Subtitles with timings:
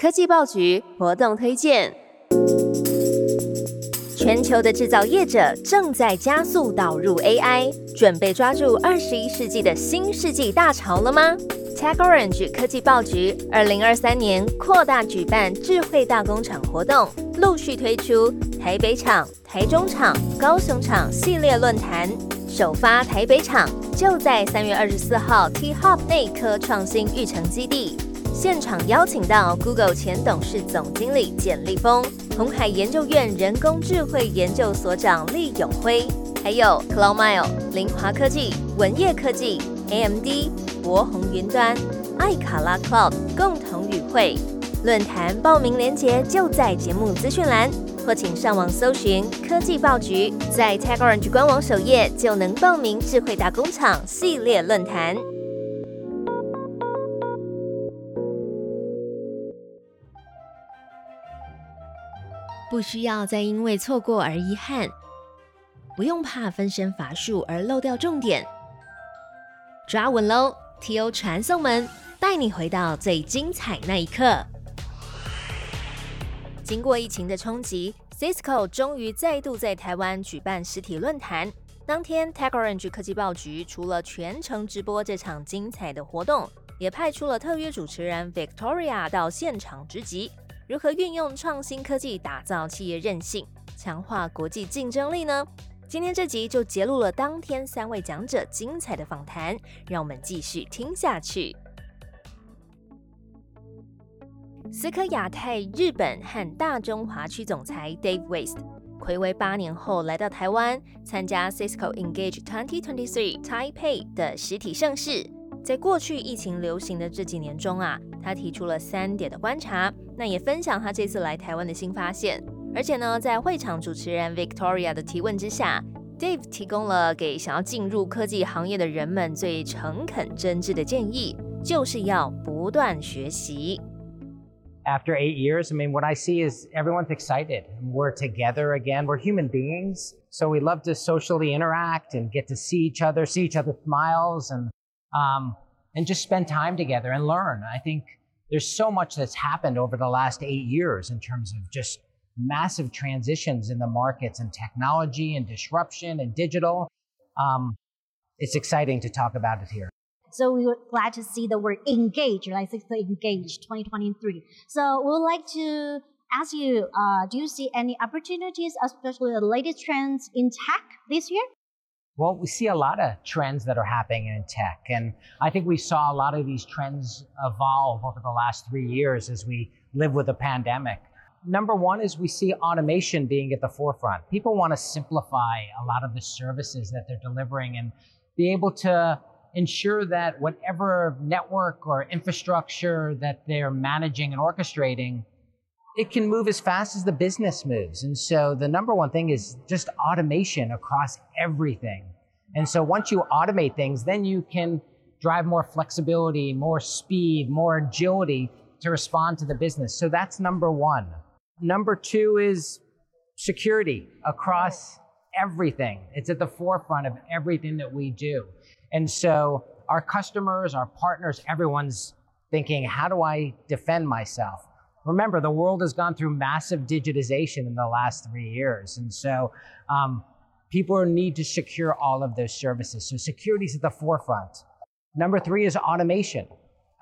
[0.00, 1.92] 科技报局活动推荐：
[4.16, 11.36] 全球的制造业者正在加速导入 AI，准备抓住二十一世纪的新世纪大潮了吗
[11.76, 17.06] ？TechOrange 科技报局二零二三年扩大举办智慧大工厂活动，
[17.36, 22.08] 陆续推出台北厂、台中厂、高雄厂系列论坛。
[22.48, 27.98] 首发台北厂就在三月二十四号 T Hub 内科创新育成基地。
[28.40, 32.02] 现场邀请到 Google 前董事总经理简立峰、
[32.38, 36.08] 红海研究院人工智慧研究所长厉永辉，
[36.42, 40.26] 还有 CloudMile、凌华科技、文业科技、AMD、
[40.82, 41.76] 博宏云端、
[42.18, 44.38] 艾卡拉 Cloud 共同与会。
[44.84, 47.70] 论坛报名链接就在节目资讯栏，
[48.06, 55.14] 或请上网搜寻科技报局，在 TechOrange 官网首页就能报名智慧大工厂系列论坛。
[62.70, 64.88] 不需要再因为错过而遗憾，
[65.96, 68.46] 不用怕分身乏术而漏掉重点。
[69.88, 71.10] 抓稳喽！T.O.
[71.10, 71.88] 传送门
[72.20, 74.46] 带你回到最精彩那一刻。
[76.62, 81.52] 经过疫情的冲击，Cisco 终于再度在台湾举办实体论坛。
[81.84, 90.30] 当天，TechOrange 科技报局除了全程直播这场精彩的活动，也派出了特约主持人 Victoria 到现场直击。
[90.70, 93.44] 如何运用创新科技打造企业韧性，
[93.76, 95.44] 强化国际竞争力呢？
[95.88, 99.56] 今天这集就揭露了当天三位讲者精彩的访谈，
[99.88, 101.56] 让我们继续听下去。
[104.70, 108.58] 思科亚太日本和大中华区总裁 Dave West，
[109.00, 115.28] 暌违八年后来到台湾参加 Cisco Engage 2023 Taipei 的实体盛事。
[115.64, 122.43] 在过去疫情流行的这几年中啊，他提出了三点的观察，那也分享他这次来台湾的新发现。
[122.73, 125.83] 而且呢，在会场主持人 Victoria 的提问之下，
[126.19, 133.79] Dave 提供了给想要进入科技行业的人们最诚恳真挚的建议，就是要不断学习。
[134.85, 137.63] after eight years, I mean, what I see is everyone's excited.
[137.81, 139.05] We're together again.
[139.05, 140.13] We're human beings.
[140.29, 143.77] So we love to socially interact and get to see each other, see each other's
[143.83, 144.69] smiles and,
[145.13, 145.55] um,
[145.94, 147.62] and just spend time together and learn.
[147.62, 148.04] I think
[148.50, 152.00] there's so much that's happened over the last eight years in terms of just
[152.36, 156.88] massive transitions in the markets and technology and disruption and digital.
[157.40, 157.76] Um,
[158.38, 159.90] it's exciting to talk about it here.
[160.32, 164.44] So we were glad to see the word engage, like engage 2023.
[164.68, 166.00] So we would like to
[166.32, 171.30] ask you, uh, do you see any opportunities, especially the latest trends in tech this
[171.30, 171.42] year?
[172.16, 174.80] Well, we see a lot of trends that are happening in tech.
[174.88, 178.86] And I think we saw a lot of these trends evolve over the last three
[178.86, 181.00] years as we live with a pandemic.
[181.46, 184.28] Number one is we see automation being at the forefront.
[184.30, 187.92] People want to simplify a lot of the services that they're delivering and
[188.36, 189.18] be able to
[189.54, 195.24] ensure that whatever network or infrastructure that they're managing and orchestrating,
[196.00, 198.04] it can move as fast as the business moves.
[198.04, 202.06] And so the number one thing is just automation across everything.
[202.54, 204.80] And so once you automate things, then you can
[205.20, 208.50] drive more flexibility, more speed, more agility
[208.80, 209.98] to respond to the business.
[209.98, 211.06] So that's number one.
[211.60, 212.80] Number two is
[213.36, 214.98] security across
[215.38, 216.00] everything.
[216.14, 218.46] It's at the forefront of everything that we do.
[218.94, 222.14] And so our customers, our partners, everyone's
[222.50, 224.66] thinking, how do I defend myself?
[225.04, 228.98] Remember, the world has gone through massive digitization in the last three years.
[228.98, 229.52] And so
[229.88, 230.22] um,
[230.70, 233.08] people need to secure all of those services.
[233.08, 234.64] So security is at the forefront.
[235.16, 236.46] Number three is automation.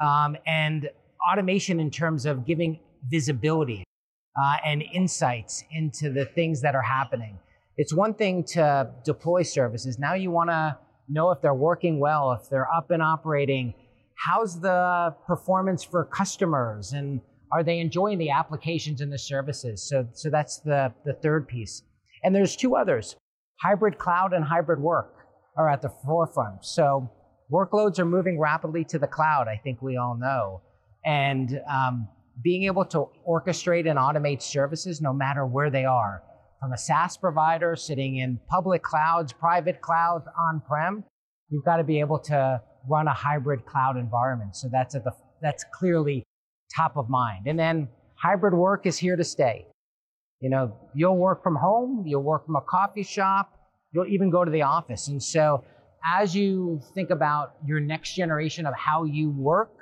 [0.01, 0.89] Um, and
[1.31, 2.79] automation in terms of giving
[3.11, 3.85] visibility
[4.41, 7.39] uh, and insights into the things that are happening.
[7.77, 9.99] It's one thing to deploy services.
[9.99, 10.77] Now you want to
[11.09, 13.75] know if they're working well, if they're up and operating.
[14.17, 17.21] How's the performance for customers and
[17.53, 19.89] are they enjoying the applications and the services?
[19.89, 21.83] So, so that's the, the third piece.
[22.23, 23.17] And there's two others.
[23.63, 25.15] Hybrid cloud and hybrid work
[25.57, 26.65] are at the forefront.
[26.65, 27.11] So
[27.53, 30.63] workloads are moving rapidly to the cloud, I think we all know.
[31.05, 32.09] And um,
[32.43, 36.23] being able to orchestrate and automate services no matter where they are
[36.61, 41.05] from a SaaS provider sitting in public clouds, private clouds, on prem.
[41.51, 44.57] You've got to be able to run a hybrid cloud environment.
[44.57, 46.25] So that's at the that's clearly
[46.75, 47.47] top of mind.
[47.47, 49.67] And then hybrid work is here to stay.
[50.41, 53.59] You know, you'll work from home, you'll work from a coffee shop,
[53.93, 55.09] you'll even go to the office.
[55.09, 55.65] And so
[56.07, 59.73] as you think about your next generation of how you work,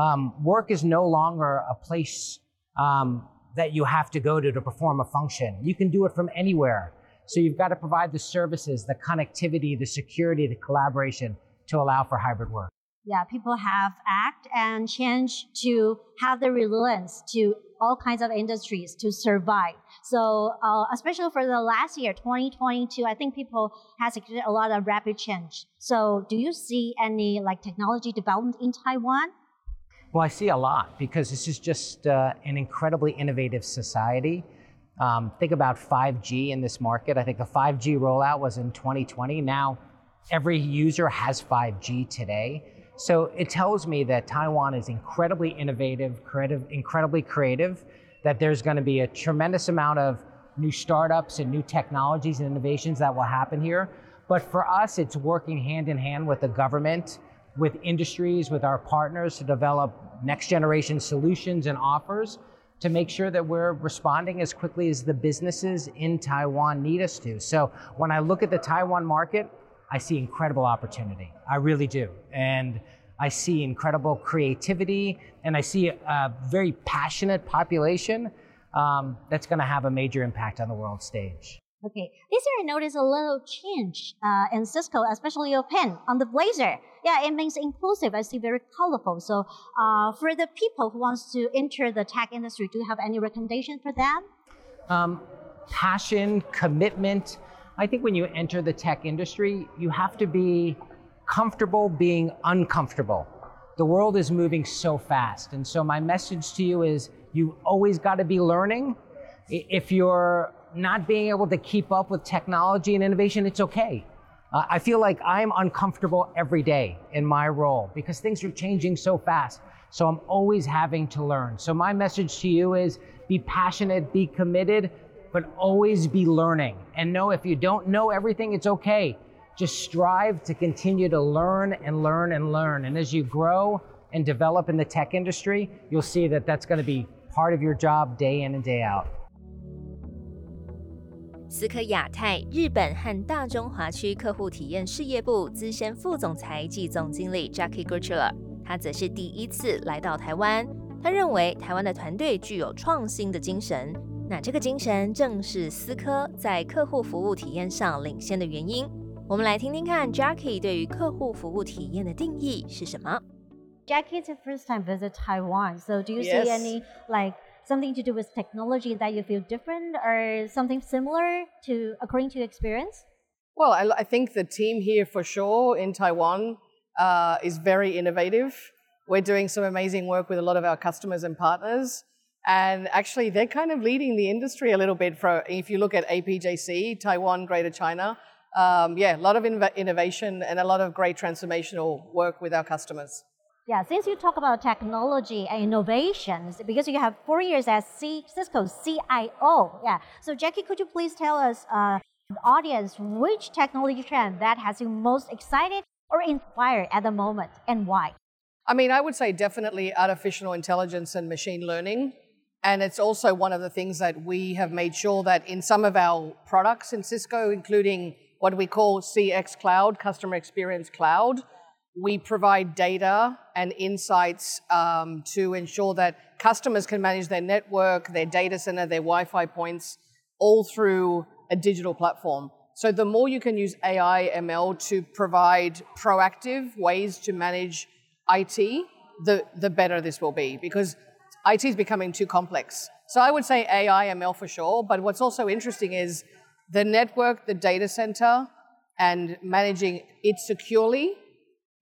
[0.00, 2.38] um, work is no longer a place
[2.78, 3.26] um,
[3.56, 5.58] that you have to go to to perform a function.
[5.62, 6.92] You can do it from anywhere.
[7.26, 11.36] So you've got to provide the services, the connectivity, the security, the collaboration
[11.68, 12.70] to allow for hybrid work.
[13.08, 18.94] Yeah, people have act and change to have the resilience to all kinds of industries
[18.96, 19.76] to survive.
[20.02, 24.86] So, uh, especially for the last year, 2022, I think people has a lot of
[24.86, 25.64] rapid change.
[25.78, 29.30] So, do you see any like technology development in Taiwan?
[30.12, 34.44] Well, I see a lot because this is just uh, an incredibly innovative society.
[35.00, 37.16] Um, think about 5G in this market.
[37.16, 39.40] I think the 5G rollout was in 2020.
[39.40, 39.78] Now,
[40.30, 42.74] every user has 5G today.
[42.98, 47.84] So it tells me that Taiwan is incredibly innovative, creative, incredibly creative,
[48.24, 50.24] that there's going to be a tremendous amount of
[50.56, 53.88] new startups and new technologies and innovations that will happen here.
[54.26, 57.20] But for us, it's working hand in hand with the government
[57.56, 59.94] with industries, with our partners to develop
[60.24, 62.40] next generation solutions and offers
[62.80, 67.20] to make sure that we're responding as quickly as the businesses in Taiwan need us
[67.20, 67.38] to.
[67.38, 69.48] So when I look at the Taiwan market,
[69.90, 71.32] I see incredible opportunity.
[71.50, 72.10] I really do.
[72.32, 72.80] And
[73.20, 78.30] I see incredible creativity and I see a very passionate population
[78.74, 81.58] um, that's going to have a major impact on the world stage.
[81.84, 86.18] Okay, this year I noticed a little change uh, in Cisco, especially your pen on
[86.18, 86.76] the blazer.
[87.04, 88.16] Yeah, it means inclusive.
[88.16, 89.20] I see very colorful.
[89.20, 89.44] So
[89.80, 93.20] uh, for the people who wants to enter the tech industry, do you have any
[93.20, 94.24] recommendation for them?
[94.88, 95.20] Um,
[95.70, 97.38] passion, commitment.
[97.80, 100.76] I think when you enter the tech industry, you have to be
[101.26, 103.24] comfortable being uncomfortable.
[103.76, 105.52] The world is moving so fast.
[105.52, 108.96] And so my message to you is you always got to be learning.
[109.48, 114.04] If you're not being able to keep up with technology and innovation, it's okay.
[114.52, 118.96] Uh, I feel like I'm uncomfortable every day in my role because things are changing
[118.96, 119.60] so fast.
[119.90, 121.56] So I'm always having to learn.
[121.58, 122.98] So my message to you is
[123.28, 124.90] be passionate, be committed,
[125.32, 126.76] but always be learning.
[126.96, 129.18] And know if you don't know everything, it's okay.
[129.56, 132.84] Just strive to continue to learn and learn and learn.
[132.84, 133.80] And as you grow
[134.12, 137.62] and develop in the tech industry, you'll see that that's going to be part of
[137.62, 139.06] your job day in and day out.
[141.50, 147.82] 思科亚太、日本和大中华区客户体验事业部资深副总裁暨总经理 Jacqui
[154.30, 158.86] 那这个精神正是思科在客户服务体验上领先的原因。
[159.26, 163.18] 我们来听听看 Jacqui 对于客户服务体验的定义是什么。
[163.86, 167.36] Jacqui, your first time visit Taiwan, so do you see any like
[167.66, 172.38] something to do with technology that you feel different or something similar to according to
[172.38, 173.06] your experience?
[173.56, 176.58] Well, I, I think the team here for sure in Taiwan
[176.98, 178.54] uh, is very innovative.
[179.08, 182.04] We're doing some amazing work with a lot of our customers and partners.
[182.48, 185.18] And actually, they're kind of leading the industry a little bit.
[185.18, 188.18] For if you look at APJC, Taiwan, Greater China,
[188.56, 192.64] um, yeah, a lot of innovation and a lot of great transformational work with our
[192.64, 193.22] customers.
[193.66, 198.24] Yeah, since you talk about technology and innovations, because you have four years as C,
[198.26, 199.98] Cisco CIO, yeah.
[200.22, 201.98] So Jacqui, could you please tell us, uh,
[202.30, 207.50] the audience, which technology trend that has you most excited or inspired at the moment,
[207.66, 208.14] and why?
[208.66, 212.14] I mean, I would say definitely artificial intelligence and machine learning.
[212.64, 215.84] And it's also one of the things that we have made sure that in some
[215.84, 221.40] of our products in Cisco, including what we call CX Cloud, Customer Experience Cloud,
[222.00, 228.26] we provide data and insights um, to ensure that customers can manage their network, their
[228.26, 229.98] data center, their Wi Fi points,
[230.38, 232.50] all through a digital platform.
[232.74, 237.88] So, the more you can use AI, ML to provide proactive ways to manage
[238.30, 238.86] IT,
[239.24, 240.94] the, the better this will be because
[241.52, 242.88] IT is becoming too complex.
[243.08, 244.84] So, I would say AI, ML for sure.
[244.84, 246.24] But what's also interesting is
[246.70, 248.46] the network, the data center,
[248.98, 251.14] and managing it securely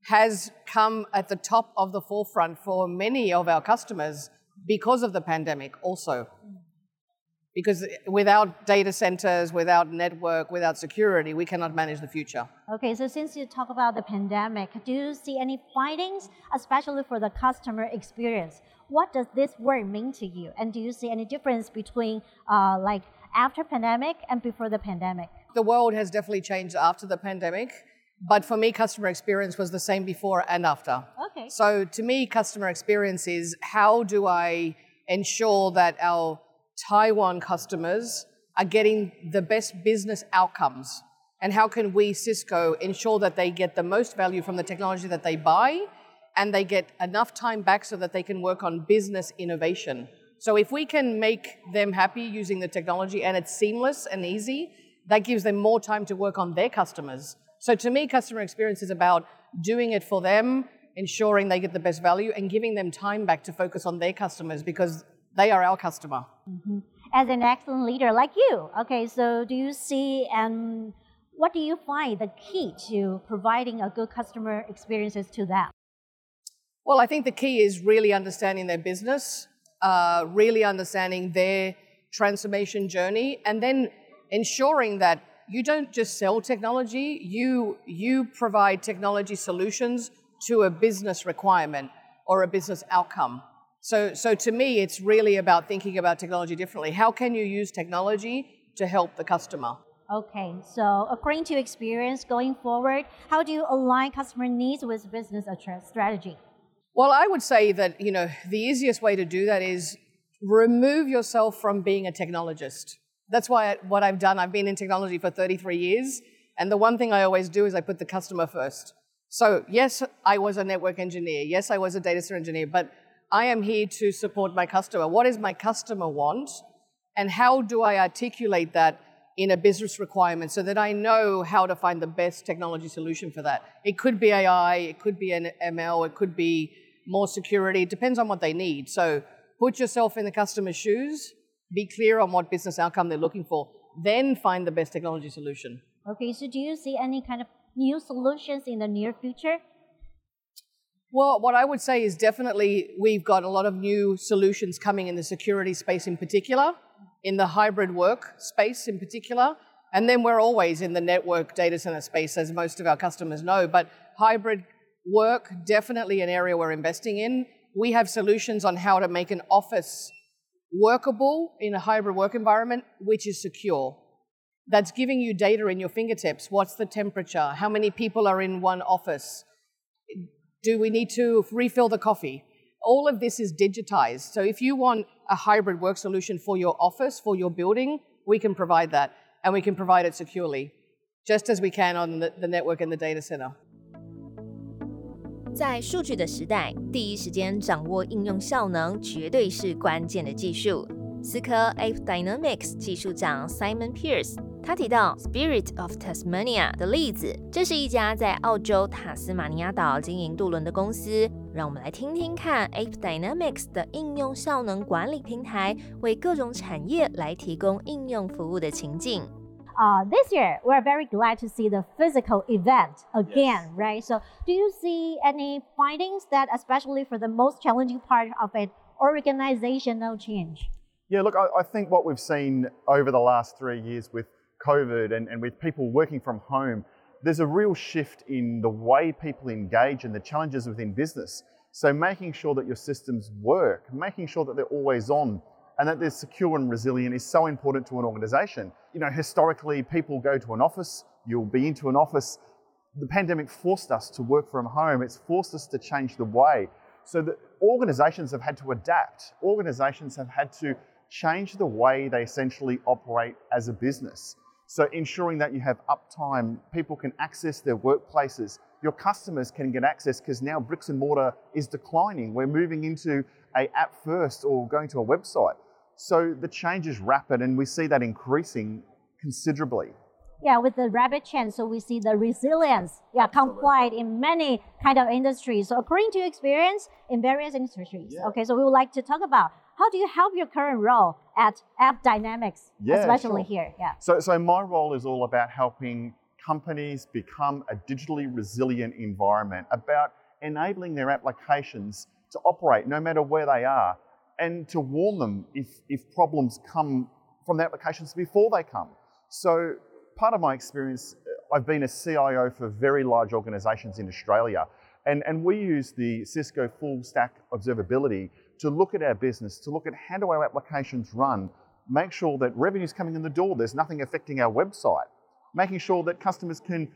[0.04, 4.30] has come at the top of the forefront for many of our customers
[4.66, 6.28] because of the pandemic also.
[7.56, 12.46] Because without data centers, without network, without security, we cannot manage the future.
[12.76, 17.18] Okay, so since you talk about the pandemic, do you see any findings, especially for
[17.18, 18.60] the customer experience?
[18.88, 20.52] What does this word mean to you?
[20.58, 23.02] And do you see any difference between uh, like
[23.34, 25.30] after pandemic and before the pandemic?
[25.54, 27.72] The world has definitely changed after the pandemic
[28.20, 31.04] but for me, customer experience was the same before and after.
[31.26, 31.48] Okay.
[31.48, 34.74] So to me, customer experience is how do I
[35.08, 36.40] ensure that our
[36.76, 41.02] Taiwan customers are getting the best business outcomes?
[41.40, 45.08] And how can we, Cisco, ensure that they get the most value from the technology
[45.08, 45.86] that they buy
[46.36, 50.08] and they get enough time back so that they can work on business innovation?
[50.38, 54.70] So if we can make them happy using the technology and it's seamless and easy,
[55.08, 57.36] that gives them more time to work on their customers.
[57.58, 59.26] So to me, customer experience is about
[59.62, 60.66] doing it for them,
[60.96, 64.12] ensuring they get the best value, and giving them time back to focus on their
[64.12, 65.04] customers because
[65.36, 66.24] they are our customer.
[66.48, 66.78] Mm-hmm.
[67.14, 70.92] As an excellent leader like you, okay, so do you see and
[71.32, 75.70] what do you find the key to providing a good customer experiences to them?
[76.84, 79.48] Well, I think the key is really understanding their business,
[79.82, 81.74] uh, really understanding their
[82.12, 83.90] transformation journey, and then
[84.30, 90.10] ensuring that you don't just sell technology, you, you provide technology solutions
[90.46, 91.90] to a business requirement
[92.26, 93.42] or a business outcome.
[93.86, 96.90] So, so to me, it's really about thinking about technology differently.
[96.90, 99.76] How can you use technology to help the customer?
[100.12, 105.44] Okay, so according to experience going forward, how do you align customer needs with business
[105.88, 106.36] strategy?
[106.96, 109.96] Well, I would say that you know the easiest way to do that is
[110.42, 112.86] remove yourself from being a technologist.
[113.28, 114.40] That's why I, what I've done.
[114.40, 116.22] I've been in technology for 33 years,
[116.58, 118.94] and the one thing I always do is I put the customer first.
[119.28, 121.44] So yes, I was a network engineer.
[121.44, 122.90] Yes, I was a data center engineer, but
[123.32, 125.08] I am here to support my customer.
[125.08, 126.50] What does my customer want,
[127.16, 129.00] and how do I articulate that
[129.36, 133.30] in a business requirement so that I know how to find the best technology solution
[133.30, 133.62] for that?
[133.84, 136.72] It could be AI, it could be an ML, it could be
[137.06, 137.82] more security.
[137.82, 138.88] It depends on what they need.
[138.88, 139.22] So
[139.58, 141.32] put yourself in the customer's shoes
[141.72, 143.68] be clear on what business outcome they're looking for,
[144.02, 145.80] then find the best technology solution.
[146.08, 149.58] Okay, so do you see any kind of new solutions in the near future?
[151.12, 155.08] Well, what I would say is definitely we've got a lot of new solutions coming
[155.08, 156.72] in the security space in particular,
[157.22, 159.56] in the hybrid work space in particular,
[159.92, 163.42] and then we're always in the network data center space, as most of our customers
[163.42, 163.68] know.
[163.68, 164.64] But hybrid
[165.06, 167.46] work, definitely an area we're investing in.
[167.74, 170.10] We have solutions on how to make an office
[170.72, 173.96] workable in a hybrid work environment, which is secure.
[174.66, 176.48] That's giving you data in your fingertips.
[176.50, 177.52] What's the temperature?
[177.56, 179.44] How many people are in one office?
[180.66, 182.42] Do we need to refill the coffee?
[182.82, 184.32] All of this is digitized.
[184.32, 188.40] So if you want a hybrid work solution for your office, for your building, we
[188.40, 189.12] can provide that.
[189.44, 190.72] And we can provide it securely,
[191.24, 193.52] just as we can on the, the network and the data center.
[195.54, 200.84] 在数据的时代，第一时间掌握应用效能绝对是关键的技术。
[201.22, 204.34] 思科 AppDynamics 技术长 Simon Pearce
[204.66, 211.30] 他提到 Spirit of Tasmania 的例子，这是一家在澳洲塔斯马尼亚岛经营渡轮的公司。
[211.54, 219.22] 让我们来听听看 AppDynamics 的应用效能管理平台为各种产业来提供应用服务的情境。
[219.78, 223.76] Uh, this year, we're very glad to see the physical event again, yes.
[223.76, 224.02] right?
[224.02, 228.70] So, do you see any findings that, especially for the most challenging part of it,
[229.00, 230.68] organizational change?
[231.08, 234.26] Yeah, look, I, I think what we've seen over the last three years with
[234.66, 236.84] COVID and, and with people working from home,
[237.22, 241.42] there's a real shift in the way people engage and the challenges within business.
[241.72, 245.42] So, making sure that your systems work, making sure that they're always on,
[245.78, 248.72] and that they're secure and resilient is so important to an organization.
[248.94, 252.38] You know, historically, people go to an office, you'll be into an office.
[252.98, 256.68] The pandemic forced us to work from home, it's forced us to change the way.
[257.04, 259.34] So that organizations have had to adapt.
[259.42, 260.76] Organizations have had to
[261.08, 264.36] change the way they essentially operate as a business.
[264.66, 269.84] So ensuring that you have uptime, people can access their workplaces, your customers can get
[269.84, 272.34] access because now bricks and mortar is declining.
[272.34, 273.24] We're moving into
[273.56, 275.56] a app first or going to a website.
[275.96, 278.82] So the change is rapid and we see that increasing
[279.20, 279.88] considerably.
[280.44, 284.98] Yeah, with the rapid change, so we see the resilience, yeah, complied in many kind
[284.98, 285.68] of industries.
[285.68, 288.12] So according to your experience in various industries.
[288.14, 288.26] Yeah.
[288.28, 291.16] Okay, so we would like to talk about how do you help your current role
[291.36, 293.48] at app Dynamics, yeah, especially sure.
[293.48, 293.74] here?
[293.78, 293.92] Yeah.
[294.00, 296.14] So, so my role is all about helping
[296.44, 300.12] companies become a digitally resilient environment, about
[300.42, 303.96] enabling their applications to operate no matter where they are
[304.38, 307.08] and to warn them if, if problems come
[307.44, 308.88] from the applications before they come.
[309.28, 309.74] So,
[310.16, 314.66] part of my experience, uh, I've been a CIO for very large organizations in Australia,
[315.06, 319.70] and, and we use the Cisco full stack observability to look at our business, to
[319.70, 321.50] look at how do our applications run,
[321.88, 325.08] make sure that revenue's coming in the door, there's nothing affecting our website,
[325.54, 326.88] making sure that customers can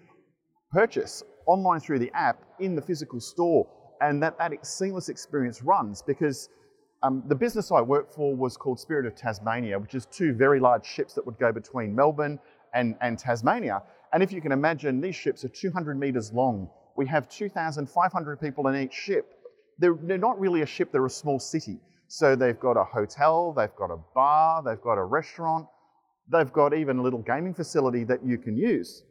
[0.73, 3.67] purchase online through the app in the physical store
[4.00, 6.49] and that that seamless experience runs because
[7.02, 10.61] um, the business I worked for was called Spirit of Tasmania, which is two very
[10.61, 12.38] large ships that would go between Melbourne
[12.75, 13.83] and, and Tasmania.
[14.12, 16.69] And if you can imagine, these ships are 200 metres long.
[16.97, 19.35] We have 2,500 people in each ship.
[19.80, 21.80] They're, they're not really a ship, they're a small city.
[22.08, 25.66] So they've got a hotel, they've got a bar, they've got a restaurant,
[26.30, 29.02] they've got even a little gaming facility that you can use.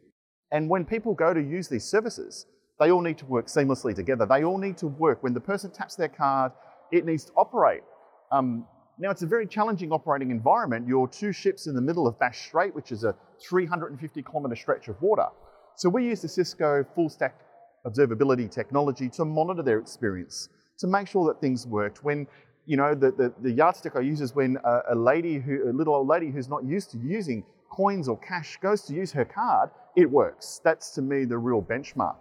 [0.52, 2.46] And when people go to use these services,
[2.78, 4.26] they all need to work seamlessly together.
[4.26, 5.22] They all need to work.
[5.22, 6.52] When the person taps their card,
[6.92, 7.82] it needs to operate.
[8.32, 8.66] Um,
[8.98, 10.86] now, it's a very challenging operating environment.
[10.86, 13.14] You're two ships in the middle of Bass Strait, which is a
[13.48, 15.26] 350 kilometre stretch of water.
[15.76, 17.40] So we use the Cisco full stack
[17.86, 20.50] observability technology to monitor their experience,
[20.80, 22.02] to make sure that things worked.
[22.02, 22.26] When,
[22.66, 25.72] you know, the, the, the yardstick I use is when a, a lady who, a
[25.72, 29.24] little old lady who's not used to using coins or cash goes to use her
[29.24, 30.60] card, it works.
[30.64, 32.16] That's to me the real benchmark.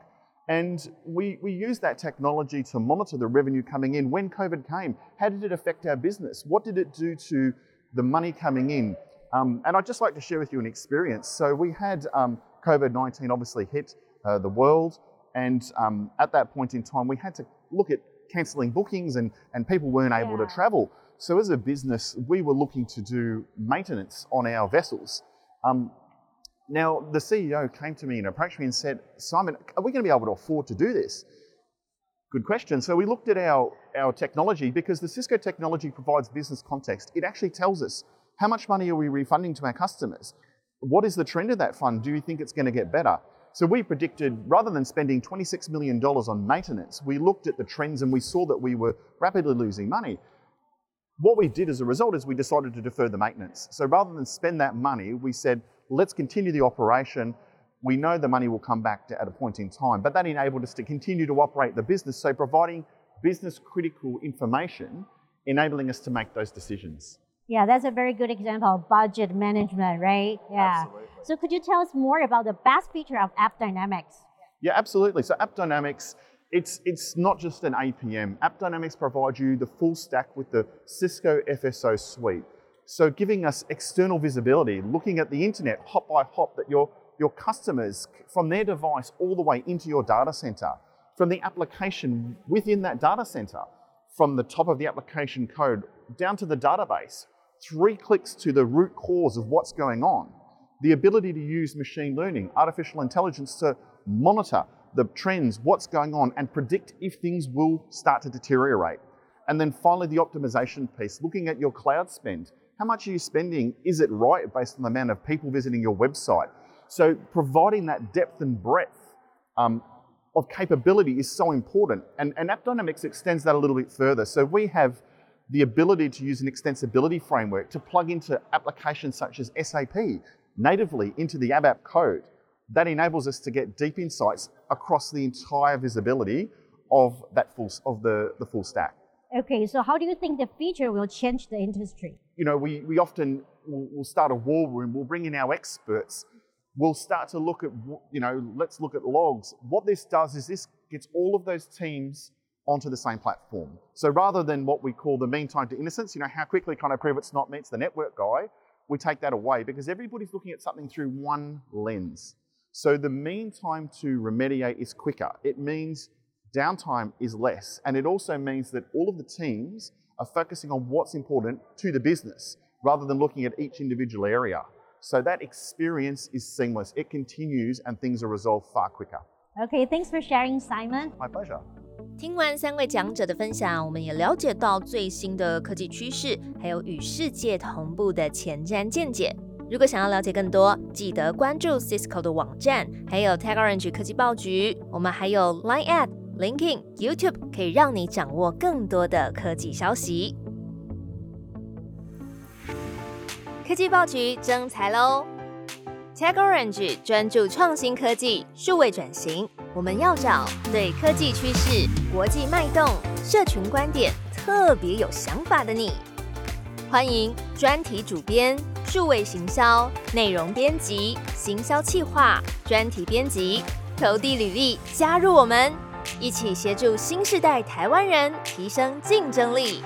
[0.48, 4.10] And we, we use that technology to monitor the revenue coming in.
[4.10, 6.44] When COVID came, how did it affect our business?
[6.48, 7.54] What did it do to
[7.94, 8.98] the money coming in?
[9.32, 11.28] Um, and I'd just like to share with you an experience.
[11.28, 14.98] So we had um, COVID 19 obviously hit uh, the world.
[15.36, 18.00] And um, at that point in time, we had to look at
[18.32, 20.46] cancelling bookings and, and people weren't able Yeah.
[20.46, 20.92] to travel.
[21.18, 25.22] So as a business, we were looking to do maintenance on our vessels.
[25.68, 25.92] Um,
[26.70, 30.04] now, the CEO came to me and approached me and said, Simon, are we going
[30.04, 31.26] to be able to afford to do this?
[32.32, 32.80] Good question.
[32.80, 37.12] So we looked at our, our technology because the Cisco technology provides business context.
[37.16, 38.04] It actually tells us
[38.40, 40.36] how much money are we refunding to our customers?
[40.80, 42.04] What is the trend of that fund?
[42.04, 43.18] Do you think it's going to get better?
[43.54, 48.02] So we predicted rather than spending $26 million on maintenance, we looked at the trends
[48.02, 50.18] and we saw that we were rapidly losing money.
[51.20, 53.68] What we did as a result is we decided to defer the maintenance.
[53.72, 57.36] So rather than spend that money, we said, let's continue the operation.
[57.84, 60.26] We know the money will come back to, at a point in time, but that
[60.26, 62.22] enabled us to continue to operate the business.
[62.22, 62.86] So providing
[63.22, 65.06] business critical information,
[65.46, 67.20] enabling us to make those decisions.
[67.50, 70.38] Yeah, that's a very good example of budget management, right?
[70.52, 70.84] Yeah.
[70.84, 71.08] Absolutely.
[71.24, 74.18] So could you tell us more about the best feature of App Dynamics?
[74.62, 75.24] Yeah, absolutely.
[75.24, 76.16] So App Dynamics,
[76.52, 78.38] it's it's not just an APM.
[78.44, 82.44] App Dynamics provides you the full stack with the Cisco FSO suite.
[82.86, 86.88] So giving us external visibility, looking at the internet hop by hop that your
[87.20, 90.74] your customers from their device all the way into your data center,
[91.18, 93.62] from the application within that data center,
[94.16, 95.84] from the top of the application code
[96.16, 97.26] down to the database,
[97.68, 100.32] three clicks to the root cause of what's going on
[100.82, 104.64] the ability to use machine learning, artificial intelligence to monitor
[104.96, 109.00] the trends, what's going on, and predict if things will start to deteriorate.
[109.48, 112.52] And then finally, the optimization piece, looking at your cloud spend.
[112.78, 113.74] How much are you spending?
[113.84, 116.50] Is it right based on the amount of people visiting your website?
[116.88, 118.98] So, providing that depth and breadth
[119.58, 119.84] um,
[120.36, 122.04] of capability is so important.
[122.18, 124.24] And, and App Dynamics extends that a little bit further.
[124.24, 125.02] So, we have
[125.50, 129.96] the ability to use an extensibility framework to plug into applications such as SAP
[130.58, 132.24] natively into the ABAP code.
[132.72, 136.50] That enables us to get deep insights across the entire visibility
[136.92, 138.96] of that full of the, the full stack.
[139.38, 142.16] Okay, so how do you think the feature will change the industry?
[142.36, 145.54] You know, we, we often will we'll start a war room, we'll bring in our
[145.54, 146.26] experts,
[146.76, 147.70] we'll start to look at,
[148.12, 149.54] you know, let's look at logs.
[149.68, 152.32] What this does is this gets all of those teams
[152.70, 153.68] onto the same platform.
[153.96, 156.76] So rather than what we call the mean time to innocence, you know, how quickly
[156.76, 158.48] can I prove it's not me, it's the network guy,
[158.88, 162.36] we take that away because everybody's looking at something through one lens.
[162.72, 165.32] So the mean time to remediate is quicker.
[165.44, 166.10] It means
[166.56, 167.82] downtime is less.
[167.86, 171.92] And it also means that all of the teams are focusing on what's important to
[171.92, 174.62] the business rather than looking at each individual area.
[175.00, 176.94] So that experience is seamless.
[176.96, 179.22] It continues and things are resolved far quicker.
[179.60, 181.12] Okay, thanks for sharing, Simon.
[181.18, 181.60] My pleasure.
[182.18, 189.36] 听完三位讲者的分享，我们也了解到最新的科技趋势，还有与世界同步的前瞻见解。
[189.72, 194.78] 如果想要了解更多，记得关注 Cisco 的网站，还有 TechOrange 科技报局。
[194.92, 196.10] 我们还有 Line App、
[196.40, 200.36] LinkedIn、YouTube，可以让你掌握更多的科技消息。
[203.68, 205.24] 科技报局征才喽
[206.16, 209.48] ！TechOrange 专注创新科技、数位转型。
[209.80, 212.86] 我们要找对科技趋势、国际脉动、
[213.24, 215.94] 社群观点特别有想法的你。
[216.92, 223.64] 欢迎专题主编、数位行销、内容编辑、行销企划、专题编辑，
[223.96, 225.72] 投递履历加入我们，
[226.20, 229.82] 一起协助新时代台湾人提升竞争力。